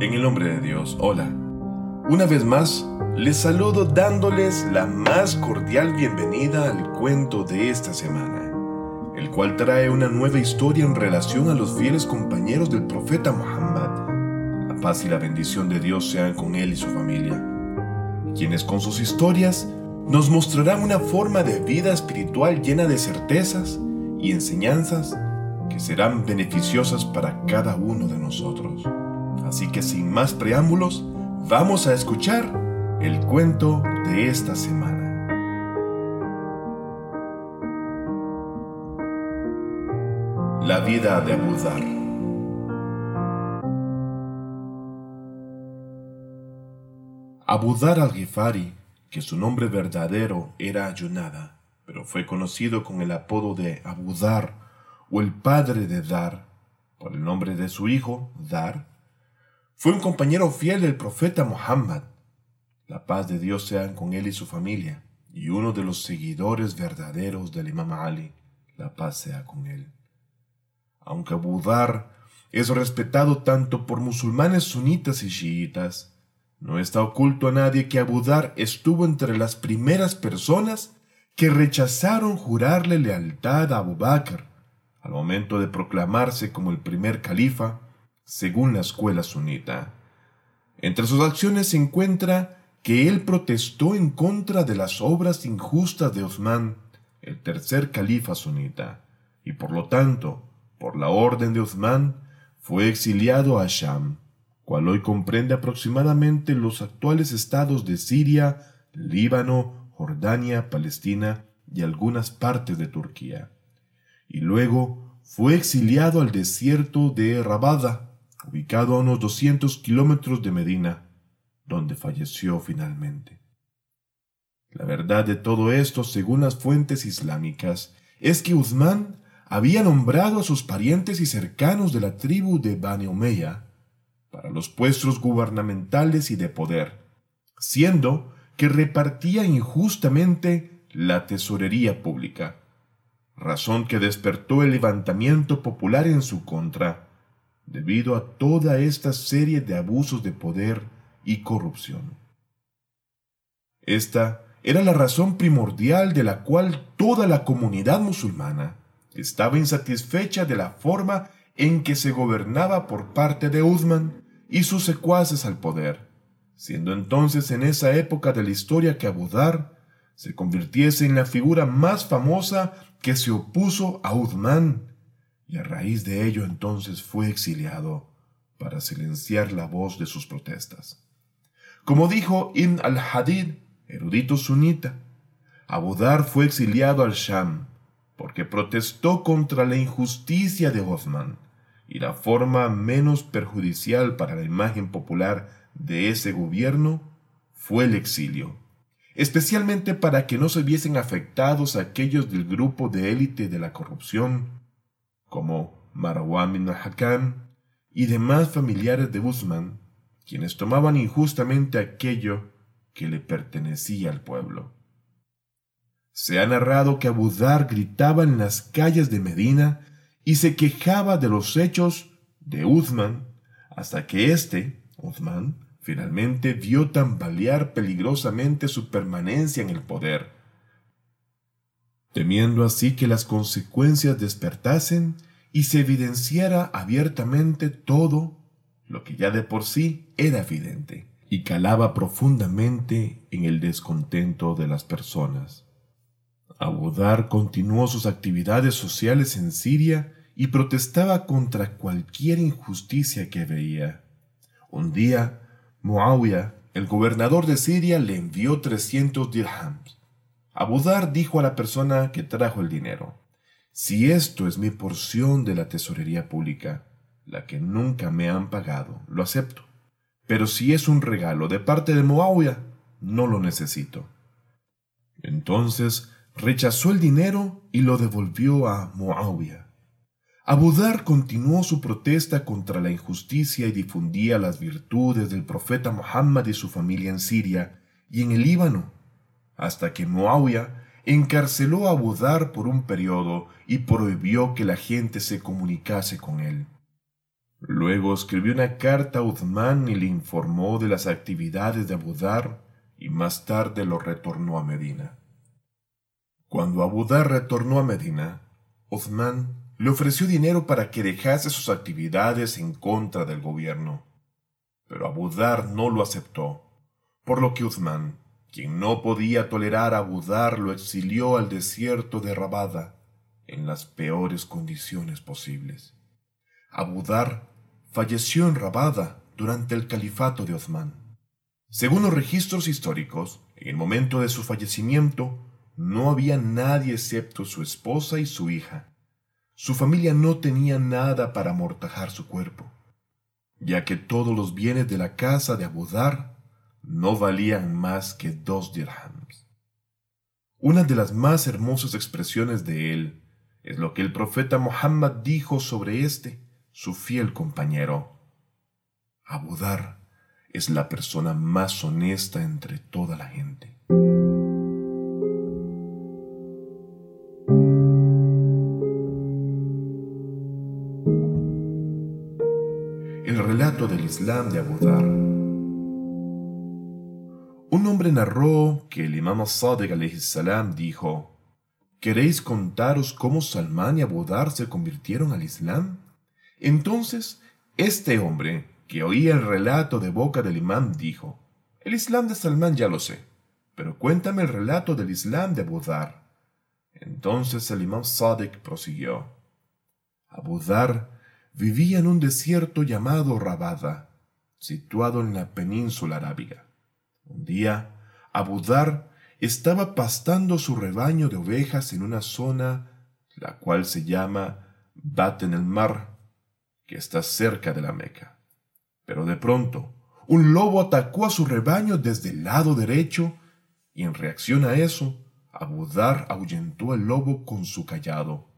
[0.00, 1.28] En el nombre de Dios, hola.
[2.08, 8.52] Una vez más, les saludo dándoles la más cordial bienvenida al cuento de esta semana,
[9.16, 14.68] el cual trae una nueva historia en relación a los fieles compañeros del profeta Muhammad.
[14.68, 17.44] La paz y la bendición de Dios sean con él y su familia,
[18.36, 19.68] quienes con sus historias
[20.06, 23.80] nos mostrarán una forma de vida espiritual llena de certezas
[24.20, 25.18] y enseñanzas
[25.68, 28.84] que serán beneficiosas para cada uno de nosotros.
[29.48, 31.02] Así que sin más preámbulos,
[31.48, 32.44] vamos a escuchar
[33.00, 34.98] el cuento de esta semana.
[40.62, 41.82] La vida de Abu Dhar.
[47.46, 48.74] Abu Dhar al-Ghifari,
[49.08, 51.56] que su nombre verdadero era Yunada,
[51.86, 54.52] pero fue conocido con el apodo de Abu Dhar
[55.10, 56.44] o el padre de Dar,
[56.98, 58.87] por el nombre de su hijo, Dar,
[59.80, 62.02] fue un compañero fiel del profeta Muhammad.
[62.88, 66.74] La paz de Dios sea con él y su familia, y uno de los seguidores
[66.74, 68.32] verdaderos del Imam Ali.
[68.76, 69.92] La paz sea con él.
[70.98, 72.10] Aunque Abu Dhar
[72.50, 76.12] es respetado tanto por musulmanes sunitas y chiitas,
[76.58, 80.96] no está oculto a nadie que Abu Dhar estuvo entre las primeras personas
[81.36, 84.44] que rechazaron jurarle lealtad a Abu Bakr
[85.02, 87.87] al momento de proclamarse como el primer califa
[88.28, 89.94] según la escuela sunita.
[90.76, 96.24] Entre sus acciones se encuentra que él protestó en contra de las obras injustas de
[96.24, 96.76] Osman,
[97.22, 99.00] el tercer califa sunita,
[99.46, 100.42] y por lo tanto,
[100.76, 102.16] por la orden de Osman,
[102.60, 104.18] fue exiliado a Sham,
[104.66, 112.76] cual hoy comprende aproximadamente los actuales estados de Siria, Líbano, Jordania, Palestina y algunas partes
[112.76, 113.48] de Turquía.
[114.28, 118.07] Y luego fue exiliado al desierto de Rabada,
[118.46, 121.08] ubicado a unos 200 kilómetros de Medina,
[121.64, 123.40] donde falleció finalmente.
[124.70, 129.16] La verdad de todo esto, según las fuentes islámicas, es que Uthman
[129.46, 133.64] había nombrado a sus parientes y cercanos de la tribu de Bani Umayya
[134.30, 136.98] para los puestos gubernamentales y de poder,
[137.58, 142.56] siendo que repartía injustamente la tesorería pública,
[143.36, 147.07] razón que despertó el levantamiento popular en su contra
[147.70, 150.82] debido a toda esta serie de abusos de poder
[151.24, 152.16] y corrupción.
[153.82, 158.76] Esta era la razón primordial de la cual toda la comunidad musulmana
[159.14, 164.84] estaba insatisfecha de la forma en que se gobernaba por parte de Uthman y sus
[164.84, 166.08] secuaces al poder,
[166.56, 169.76] siendo entonces en esa época de la historia que Abu Dhar
[170.14, 174.87] se convirtiese en la figura más famosa que se opuso a Uthman
[175.48, 178.06] y a raíz de ello entonces fue exiliado
[178.58, 181.02] para silenciar la voz de sus protestas.
[181.84, 183.54] Como dijo Ibn al-Hadid,
[183.88, 184.96] erudito sunita,
[185.66, 187.66] Abu Dhar fue exiliado al Sham
[188.16, 191.38] porque protestó contra la injusticia de Osman
[191.86, 197.00] y la forma menos perjudicial para la imagen popular de ese gobierno
[197.54, 198.56] fue el exilio,
[199.14, 204.57] especialmente para que no se viesen afectados aquellos del grupo de élite de la corrupción
[205.28, 206.68] como Marwan bin
[207.90, 209.80] y demás familiares de Usman,
[210.26, 212.52] quienes tomaban injustamente aquello
[212.94, 214.74] que le pertenecía al pueblo.
[216.12, 219.80] Se ha narrado que Abu Dhar gritaba en las calles de Medina
[220.24, 222.10] y se quejaba de los hechos
[222.40, 223.28] de Uthman
[223.70, 230.37] hasta que éste, Uthman, finalmente vio tambalear peligrosamente su permanencia en el poder
[232.12, 235.16] temiendo así que las consecuencias despertasen
[235.52, 238.38] y se evidenciara abiertamente todo
[238.86, 244.66] lo que ya de por sí era evidente y calaba profundamente en el descontento de
[244.66, 245.66] las personas.
[246.58, 254.04] Abudar continuó sus actividades sociales en Siria y protestaba contra cualquier injusticia que veía.
[254.70, 255.42] Un día,
[255.82, 259.97] Muawiyah, el gobernador de Siria, le envió 300 dirhams
[260.60, 263.14] Abudar dijo a la persona que trajo el dinero,
[263.70, 266.88] si esto es mi porción de la tesorería pública,
[267.24, 269.62] la que nunca me han pagado, lo acepto.
[270.26, 272.58] Pero si es un regalo de parte de Moawia,
[273.00, 274.08] no lo necesito.
[275.22, 279.72] Entonces rechazó el dinero y lo devolvió a Muawiyah.
[280.44, 286.52] Abudar continuó su protesta contra la injusticia y difundía las virtudes del profeta Muhammad y
[286.52, 287.80] su familia en Siria
[288.10, 288.97] y en el Líbano
[289.58, 295.40] hasta que Muawiyah encarceló a Budar por un periodo y prohibió que la gente se
[295.40, 296.66] comunicase con él.
[297.60, 302.62] Luego escribió una carta a Uthman y le informó de las actividades de Abu Dhar
[302.96, 305.18] y más tarde lo retornó a Medina.
[306.48, 308.42] Cuando Abu Dhar retornó a Medina,
[308.88, 314.04] Uthman le ofreció dinero para que dejase sus actividades en contra del gobierno.
[314.86, 316.62] Pero Abu Dhar no lo aceptó,
[317.24, 318.18] por lo que Uthman,
[318.52, 322.96] quien no podía tolerar a Abu Dhar, lo exilió al desierto de Rabada
[323.46, 325.94] en las peores condiciones posibles.
[326.70, 327.48] Abu Dhar
[327.90, 330.94] falleció en Rabada durante el califato de Uthman.
[331.70, 335.46] Según los registros históricos, en el momento de su fallecimiento
[335.76, 338.94] no había nadie excepto su esposa y su hija,
[339.54, 342.70] su familia no tenía nada para amortajar su cuerpo,
[343.58, 346.37] ya que todos los bienes de la casa de Abudar
[346.88, 349.46] no valían más que dos dirhams.
[350.58, 353.22] Una de las más hermosas expresiones de él
[353.62, 356.42] es lo que el profeta Muhammad dijo sobre este,
[356.72, 358.18] su fiel compañero.
[359.24, 360.00] Abudar
[360.48, 363.78] es la persona más honesta entre toda la gente.
[373.58, 375.27] relato del Islam de Abu Dhar.
[377.78, 381.30] Un hombre narró que el imam Sadiq salam dijo,
[382.00, 385.98] ¿Queréis contaros cómo Salman y Abu Dhar se convirtieron al Islam?
[386.58, 387.40] Entonces,
[387.76, 391.38] este hombre, que oía el relato de boca del imam, dijo,
[391.78, 393.20] El Islam de Salman ya lo sé,
[393.76, 396.24] pero cuéntame el relato del Islam de Abu Dhar.
[396.94, 399.28] Entonces el imam Sadiq prosiguió,
[400.28, 401.10] Abu Dhar
[401.52, 404.10] vivía en un desierto llamado Rabada,
[404.58, 406.67] situado en la península arábiga.
[407.28, 407.94] Un día,
[408.32, 412.98] Abu Dhar estaba pastando su rebaño de ovejas en una zona
[413.40, 416.18] la cual se llama Baten el Mar,
[416.86, 418.38] que está cerca de la Meca.
[419.04, 419.94] Pero de pronto,
[420.26, 423.34] un lobo atacó a su rebaño desde el lado derecho
[423.94, 428.48] y en reacción a eso, Abu Dhar ahuyentó al lobo con su callado.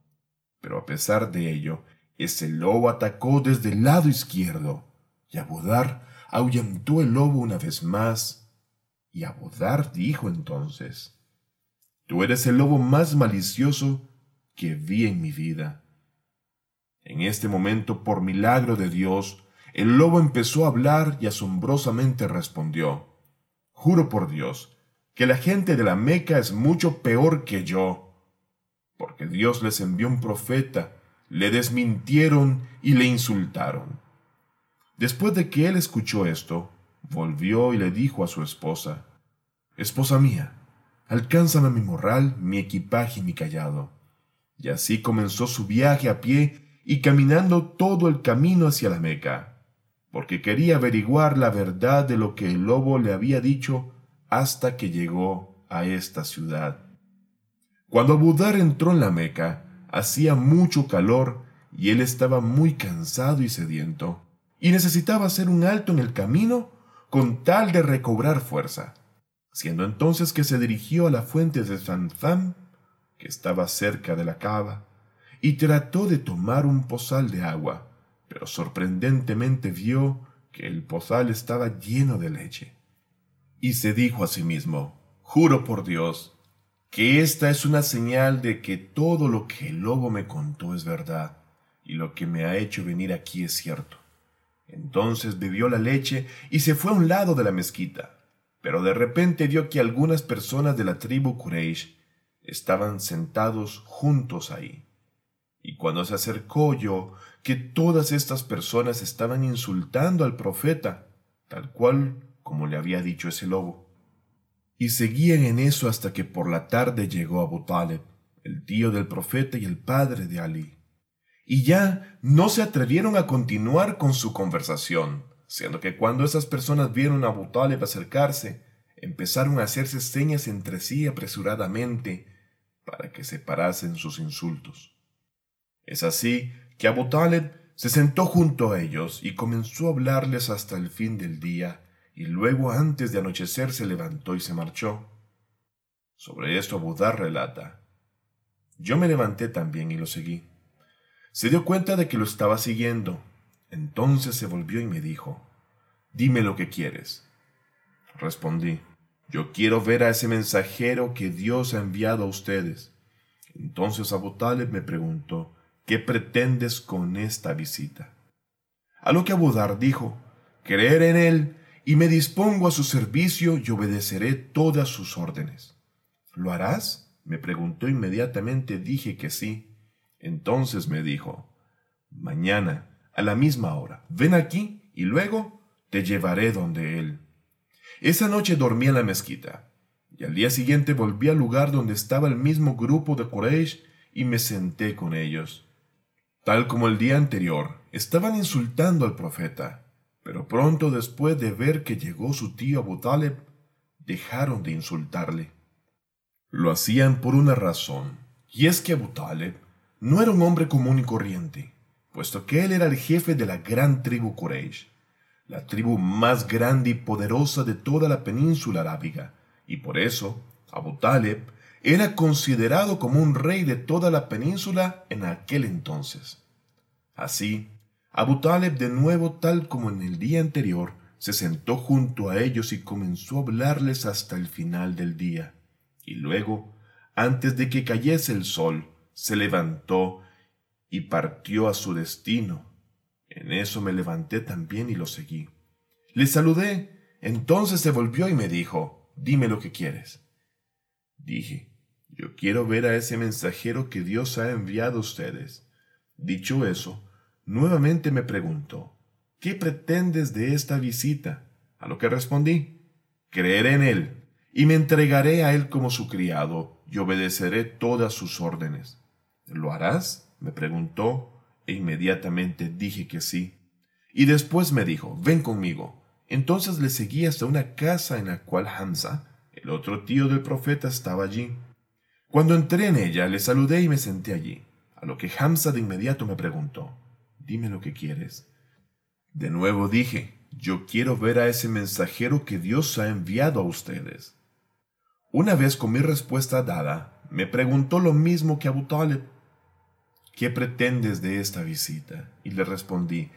[0.61, 1.85] Pero a pesar de ello,
[2.19, 4.85] ese lobo atacó desde el lado izquierdo,
[5.31, 8.40] y Abudar ahuyentó el lobo una vez más.
[9.13, 11.19] Y Abudar dijo entonces,
[12.07, 14.09] Tú eres el lobo más malicioso
[14.55, 15.85] que vi en mi vida.
[17.03, 23.17] En este momento, por milagro de Dios, el lobo empezó a hablar y asombrosamente respondió,
[23.73, 24.77] Juro por Dios,
[25.15, 28.15] que la gente de la Meca es mucho peor que yo,
[28.97, 34.01] porque Dios les envió un profeta le desmintieron y le insultaron.
[34.99, 36.71] Después de que él escuchó esto,
[37.11, 39.05] volvió y le dijo a su esposa,
[39.77, 40.53] Esposa mía,
[41.09, 43.91] alcánzame mi morral, mi equipaje y mi callado.
[44.59, 49.59] Y así comenzó su viaje a pie y caminando todo el camino hacia la Meca,
[50.11, 53.93] porque quería averiguar la verdad de lo que el lobo le había dicho
[54.29, 56.79] hasta que llegó a esta ciudad.
[57.89, 61.43] Cuando Abudar entró en la Meca, Hacía mucho calor
[61.77, 64.23] y él estaba muy cansado y sediento,
[64.61, 66.71] y necesitaba hacer un alto en el camino
[67.11, 68.95] con tal de recobrar fuerza,
[69.53, 72.55] siendo entonces que se dirigió a la fuente de Zanzam,
[73.19, 74.87] que estaba cerca de la cava,
[75.41, 77.89] y trató de tomar un pozal de agua,
[78.29, 80.21] pero sorprendentemente vio
[80.53, 82.77] que el pozal estaba lleno de leche.
[83.61, 86.39] Y se dijo a sí mismo, Juro por Dios,
[86.91, 90.85] que esta es una señal de que todo lo que el lobo me contó es
[90.85, 91.39] verdad
[91.85, 94.00] y lo que me ha hecho venir aquí es cierto.
[94.73, 98.19] Entonces bebió la leche y se fue a un lado de la mezquita,
[98.61, 101.97] pero de repente vio que algunas personas de la tribu Quraysh
[102.43, 104.87] estaban sentados juntos ahí.
[105.63, 107.13] Y cuando se acercó yo
[107.43, 111.09] que todas estas personas estaban insultando al profeta,
[111.49, 113.91] tal cual como le había dicho ese lobo.
[114.79, 118.01] Y seguían en eso hasta que por la tarde llegó Abu Talib,
[118.45, 120.80] el tío del profeta y el padre de Ali.
[121.53, 126.93] Y ya no se atrevieron a continuar con su conversación, siendo que cuando esas personas
[126.93, 128.65] vieron a Abu Talib acercarse,
[128.95, 132.29] empezaron a hacerse señas entre sí apresuradamente
[132.85, 134.95] para que se parasen sus insultos.
[135.87, 140.77] Es así que Abu Talib se sentó junto a ellos y comenzó a hablarles hasta
[140.77, 141.81] el fin del día,
[142.15, 145.11] y luego antes de anochecer se levantó y se marchó.
[146.15, 147.81] Sobre esto Abudar relata.
[148.79, 150.50] Yo me levanté también y lo seguí.
[151.33, 153.23] Se dio cuenta de que lo estaba siguiendo.
[153.71, 155.41] Entonces se volvió y me dijo,
[156.13, 157.25] Dime lo que quieres.
[158.17, 158.81] Respondí,
[159.29, 162.93] Yo quiero ver a ese mensajero que Dios ha enviado a ustedes.
[163.55, 164.37] Entonces Abu
[164.71, 165.55] me preguntó,
[165.87, 168.15] ¿qué pretendes con esta visita?
[169.01, 170.17] A lo que Abudar dijo,
[170.63, 175.77] creer en él y me dispongo a su servicio y obedeceré todas sus órdenes.
[176.35, 177.07] ¿Lo harás?
[177.25, 179.70] me preguntó inmediatamente, dije que sí.
[180.21, 181.49] Entonces me dijo,
[182.11, 185.61] mañana, a la misma hora, ven aquí y luego
[185.91, 187.21] te llevaré donde él.
[188.01, 189.71] Esa noche dormí en la mezquita,
[190.17, 194.25] y al día siguiente volví al lugar donde estaba el mismo grupo de Quraysh y
[194.25, 195.67] me senté con ellos.
[196.45, 199.87] Tal como el día anterior, estaban insultando al profeta,
[200.23, 203.39] pero pronto después de ver que llegó su tío Abu Taleb,
[203.99, 205.51] dejaron de insultarle.
[206.51, 209.57] Lo hacían por una razón, y es que Abu Taleb
[210.01, 211.75] no era un hombre común y corriente,
[212.13, 214.89] puesto que él era el jefe de la gran tribu Quraysh,
[215.47, 219.35] la tribu más grande y poderosa de toda la península arábiga,
[219.67, 220.43] y por eso
[220.73, 221.43] Abu Taleb
[221.83, 226.39] era considerado como un rey de toda la península en aquel entonces.
[227.15, 227.69] Así,
[228.11, 232.73] Abu Taleb de nuevo, tal como en el día anterior, se sentó junto a ellos
[232.73, 235.55] y comenzó a hablarles hasta el final del día.
[236.07, 236.75] Y luego,
[237.15, 238.87] antes de que cayese el sol,
[239.21, 240.23] se levantó
[240.89, 242.65] y partió a su destino.
[243.29, 245.51] En eso me levanté también y lo seguí.
[246.15, 250.27] Le saludé, entonces se volvió y me dijo, dime lo que quieres.
[251.19, 251.71] Dije,
[252.09, 255.69] yo quiero ver a ese mensajero que Dios ha enviado a ustedes.
[256.17, 257.07] Dicho eso,
[257.45, 258.99] nuevamente me preguntó,
[259.39, 261.47] ¿qué pretendes de esta visita?
[261.79, 262.91] A lo que respondí,
[263.29, 268.41] creeré en él, y me entregaré a él como su criado, y obedeceré todas sus
[268.41, 269.00] órdenes.
[269.51, 270.29] ¿Lo harás?
[270.41, 271.31] me preguntó,
[271.67, 273.55] e inmediatamente dije que sí.
[274.13, 276.03] Y después me dijo, ven conmigo.
[276.29, 280.89] Entonces le seguí hasta una casa en la cual Hamza, el otro tío del profeta,
[280.89, 281.57] estaba allí.
[282.29, 284.63] Cuando entré en ella, le saludé y me senté allí,
[284.95, 286.97] a lo que Hamza de inmediato me preguntó,
[287.39, 288.49] dime lo que quieres.
[289.33, 294.37] De nuevo dije, yo quiero ver a ese mensajero que Dios ha enviado a ustedes.
[295.33, 299.21] Una vez con mi respuesta dada, me preguntó lo mismo que Abu Talib.
[300.33, 302.31] ¿Qué pretendes de esta visita?
[302.45, 303.31] Y le respondí,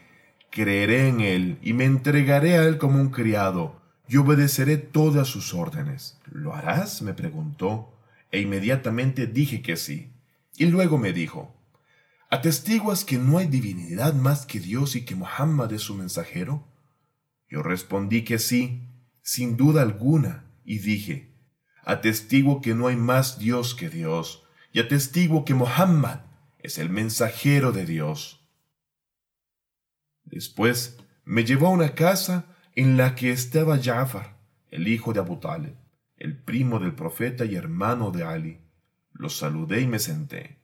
[0.49, 5.53] creeré en él y me entregaré a él como un criado y obedeceré todas sus
[5.53, 6.19] órdenes.
[6.31, 7.01] ¿Lo harás?
[7.01, 7.93] me preguntó
[8.31, 10.11] e inmediatamente dije que sí.
[10.57, 11.55] Y luego me dijo,
[12.29, 16.67] ¿atestiguas que no hay divinidad más que Dios y que Muhammad es su mensajero?
[17.49, 18.89] Yo respondí que sí,
[19.21, 21.35] sin duda alguna, y dije,
[21.83, 26.21] atestiguo que no hay más Dios que Dios, y atestiguo que Muhammad
[26.63, 28.49] es el mensajero de Dios.
[30.23, 34.37] Después me llevó a una casa en la que estaba Ja'far,
[34.71, 35.39] el hijo de Abu
[36.15, 38.61] el primo del profeta y hermano de Ali.
[39.11, 40.63] Lo saludé y me senté.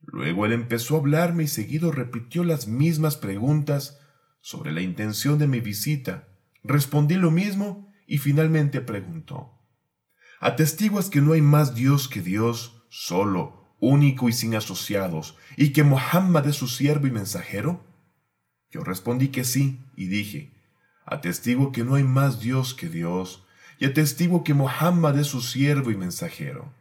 [0.00, 3.98] Luego él empezó a hablarme y seguido repitió las mismas preguntas
[4.42, 6.28] sobre la intención de mi visita.
[6.62, 9.58] Respondí lo mismo y finalmente preguntó,
[10.38, 15.84] ¿Atestiguas que no hay más Dios que Dios, solo, único y sin asociados, y que
[15.84, 17.84] Mohammed es su siervo y mensajero?
[18.70, 20.50] Yo respondí que sí y dije,
[21.06, 23.44] Atestigo que no hay más Dios que Dios,
[23.78, 26.72] y atestigo que Mohammed es su siervo y mensajero.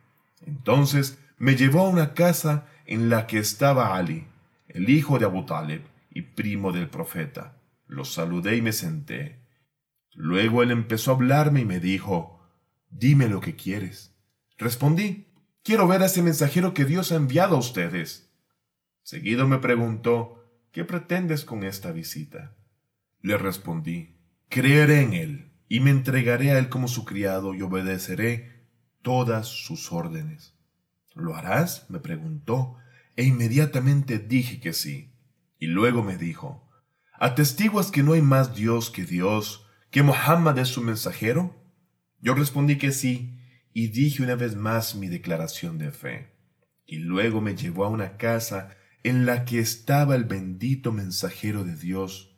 [0.45, 4.27] Entonces me llevó a una casa en la que estaba Ali,
[4.67, 5.81] el hijo de Abu Talib
[6.11, 7.57] y primo del profeta.
[7.87, 9.39] Lo saludé y me senté.
[10.13, 12.39] Luego él empezó a hablarme y me dijo,
[12.89, 14.13] Dime lo que quieres.
[14.57, 15.25] Respondí,
[15.63, 18.29] Quiero ver a ese mensajero que Dios ha enviado a ustedes.
[19.01, 20.43] Seguido me preguntó,
[20.73, 22.53] ¿qué pretendes con esta visita?
[23.21, 24.17] Le respondí,
[24.49, 28.67] creeré en él y me entregaré a él como su criado y obedeceré
[29.01, 30.53] todas sus órdenes.
[31.15, 31.89] ¿Lo harás?
[31.89, 32.75] me preguntó,
[33.15, 35.13] e inmediatamente dije que sí.
[35.59, 36.69] Y luego me dijo,
[37.13, 41.55] ¿atestiguas que no hay más Dios que Dios, que Mohammed es su mensajero?
[42.19, 43.39] Yo respondí que sí,
[43.73, 46.33] y dije una vez más mi declaración de fe.
[46.85, 51.75] Y luego me llevó a una casa en la que estaba el bendito mensajero de
[51.75, 52.37] Dios.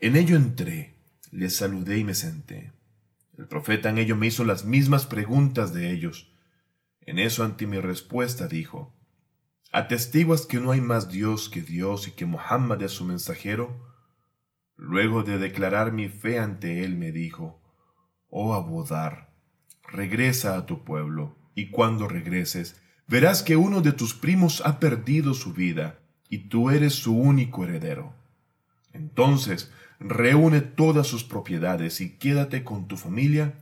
[0.00, 0.98] En ello entré,
[1.30, 2.72] le saludé y me senté.
[3.38, 6.34] El profeta en ello me hizo las mismas preguntas de ellos.
[7.00, 8.94] En eso ante mi respuesta dijo,
[9.72, 13.90] ¿Atestiguas que no hay más Dios que Dios y que Mohammed es su mensajero?
[14.76, 17.62] Luego de declarar mi fe ante él me dijo,
[18.28, 19.31] Oh Abudar,
[19.92, 25.34] regresa a tu pueblo, y cuando regreses, verás que uno de tus primos ha perdido
[25.34, 28.14] su vida, y tú eres su único heredero.
[28.92, 29.70] Entonces
[30.00, 33.54] reúne todas sus propiedades y quédate con tu familia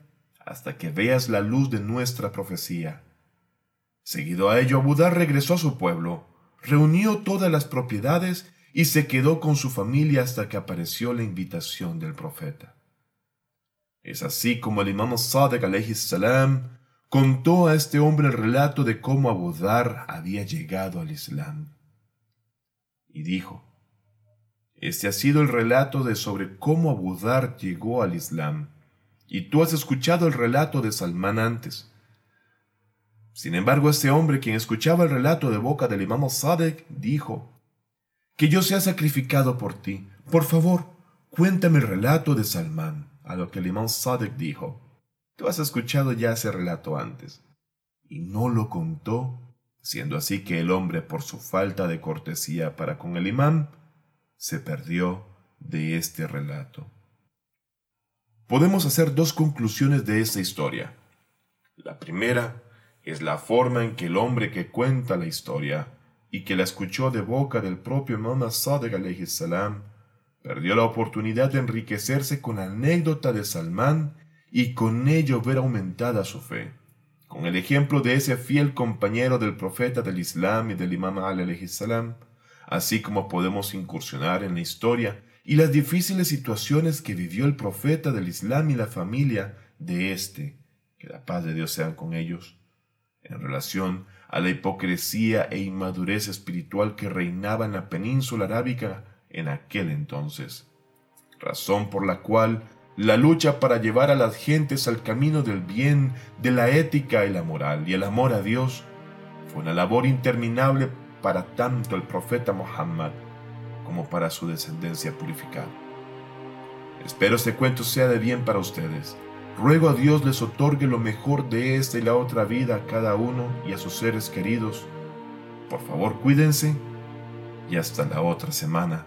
[0.45, 3.03] hasta que veas la luz de nuestra profecía.
[4.03, 6.27] Seguido a ello, Abudar regresó a su pueblo,
[6.63, 11.99] reunió todas las propiedades y se quedó con su familia hasta que apareció la invitación
[11.99, 12.75] del profeta.
[14.03, 16.79] Es así como el imam Sadiq salam
[17.09, 21.75] contó a este hombre el relato de cómo Abu Dhar había llegado al Islam.
[23.09, 23.65] Y dijo,
[24.81, 28.71] este ha sido el relato de sobre cómo Abu Dhar llegó al Islam,
[29.27, 31.93] y tú has escuchado el relato de Salmán antes.
[33.33, 37.61] Sin embargo, este hombre, quien escuchaba el relato de boca del imam Sadek, dijo,
[38.37, 40.09] Que yo sea sacrificado por ti.
[40.31, 40.87] Por favor,
[41.29, 43.11] cuéntame el relato de Salmán.
[43.31, 44.81] A lo que el imam Sadek dijo,
[45.37, 47.45] Tú has escuchado ya ese relato antes.
[48.09, 52.99] Y no lo contó, siendo así que el hombre, por su falta de cortesía para
[52.99, 53.71] con el imán,
[54.37, 55.25] se perdió
[55.61, 56.91] de este relato.
[58.49, 60.97] Podemos hacer dos conclusiones de esta historia.
[61.77, 62.65] La primera
[63.05, 65.87] es la forma en que el hombre que cuenta la historia
[66.33, 69.85] y que la escuchó de boca del propio Imam Sadiq salam
[70.43, 74.17] perdió la oportunidad de enriquecerse con la anécdota de Salmán
[74.51, 76.73] y con ello ver aumentada su fe.
[77.29, 81.69] Con el ejemplo de ese fiel compañero del profeta del Islam y del Imam Ali
[81.69, 82.17] salam,
[82.67, 88.11] así como podemos incursionar en la historia y las difíciles situaciones que vivió el profeta
[88.11, 90.59] del Islam y la familia de éste,
[90.99, 92.59] que la paz de Dios sea con ellos,
[93.23, 99.49] en relación a la hipocresía e inmadurez espiritual que reinaba en la península arábica en
[99.49, 100.69] aquel entonces,
[101.39, 102.65] razón por la cual
[102.97, 107.31] la lucha para llevar a las gentes al camino del bien, de la ética y
[107.31, 108.85] la moral y el amor a Dios
[109.53, 110.91] fue una labor interminable
[111.23, 113.13] para tanto el profeta Muhammad
[113.85, 115.69] como para su descendencia purificada.
[117.05, 119.17] Espero este cuento sea de bien para ustedes.
[119.59, 123.15] Ruego a Dios les otorgue lo mejor de esta y la otra vida a cada
[123.15, 124.87] uno y a sus seres queridos.
[125.69, 126.75] Por favor, cuídense
[127.69, 129.07] y hasta la otra semana,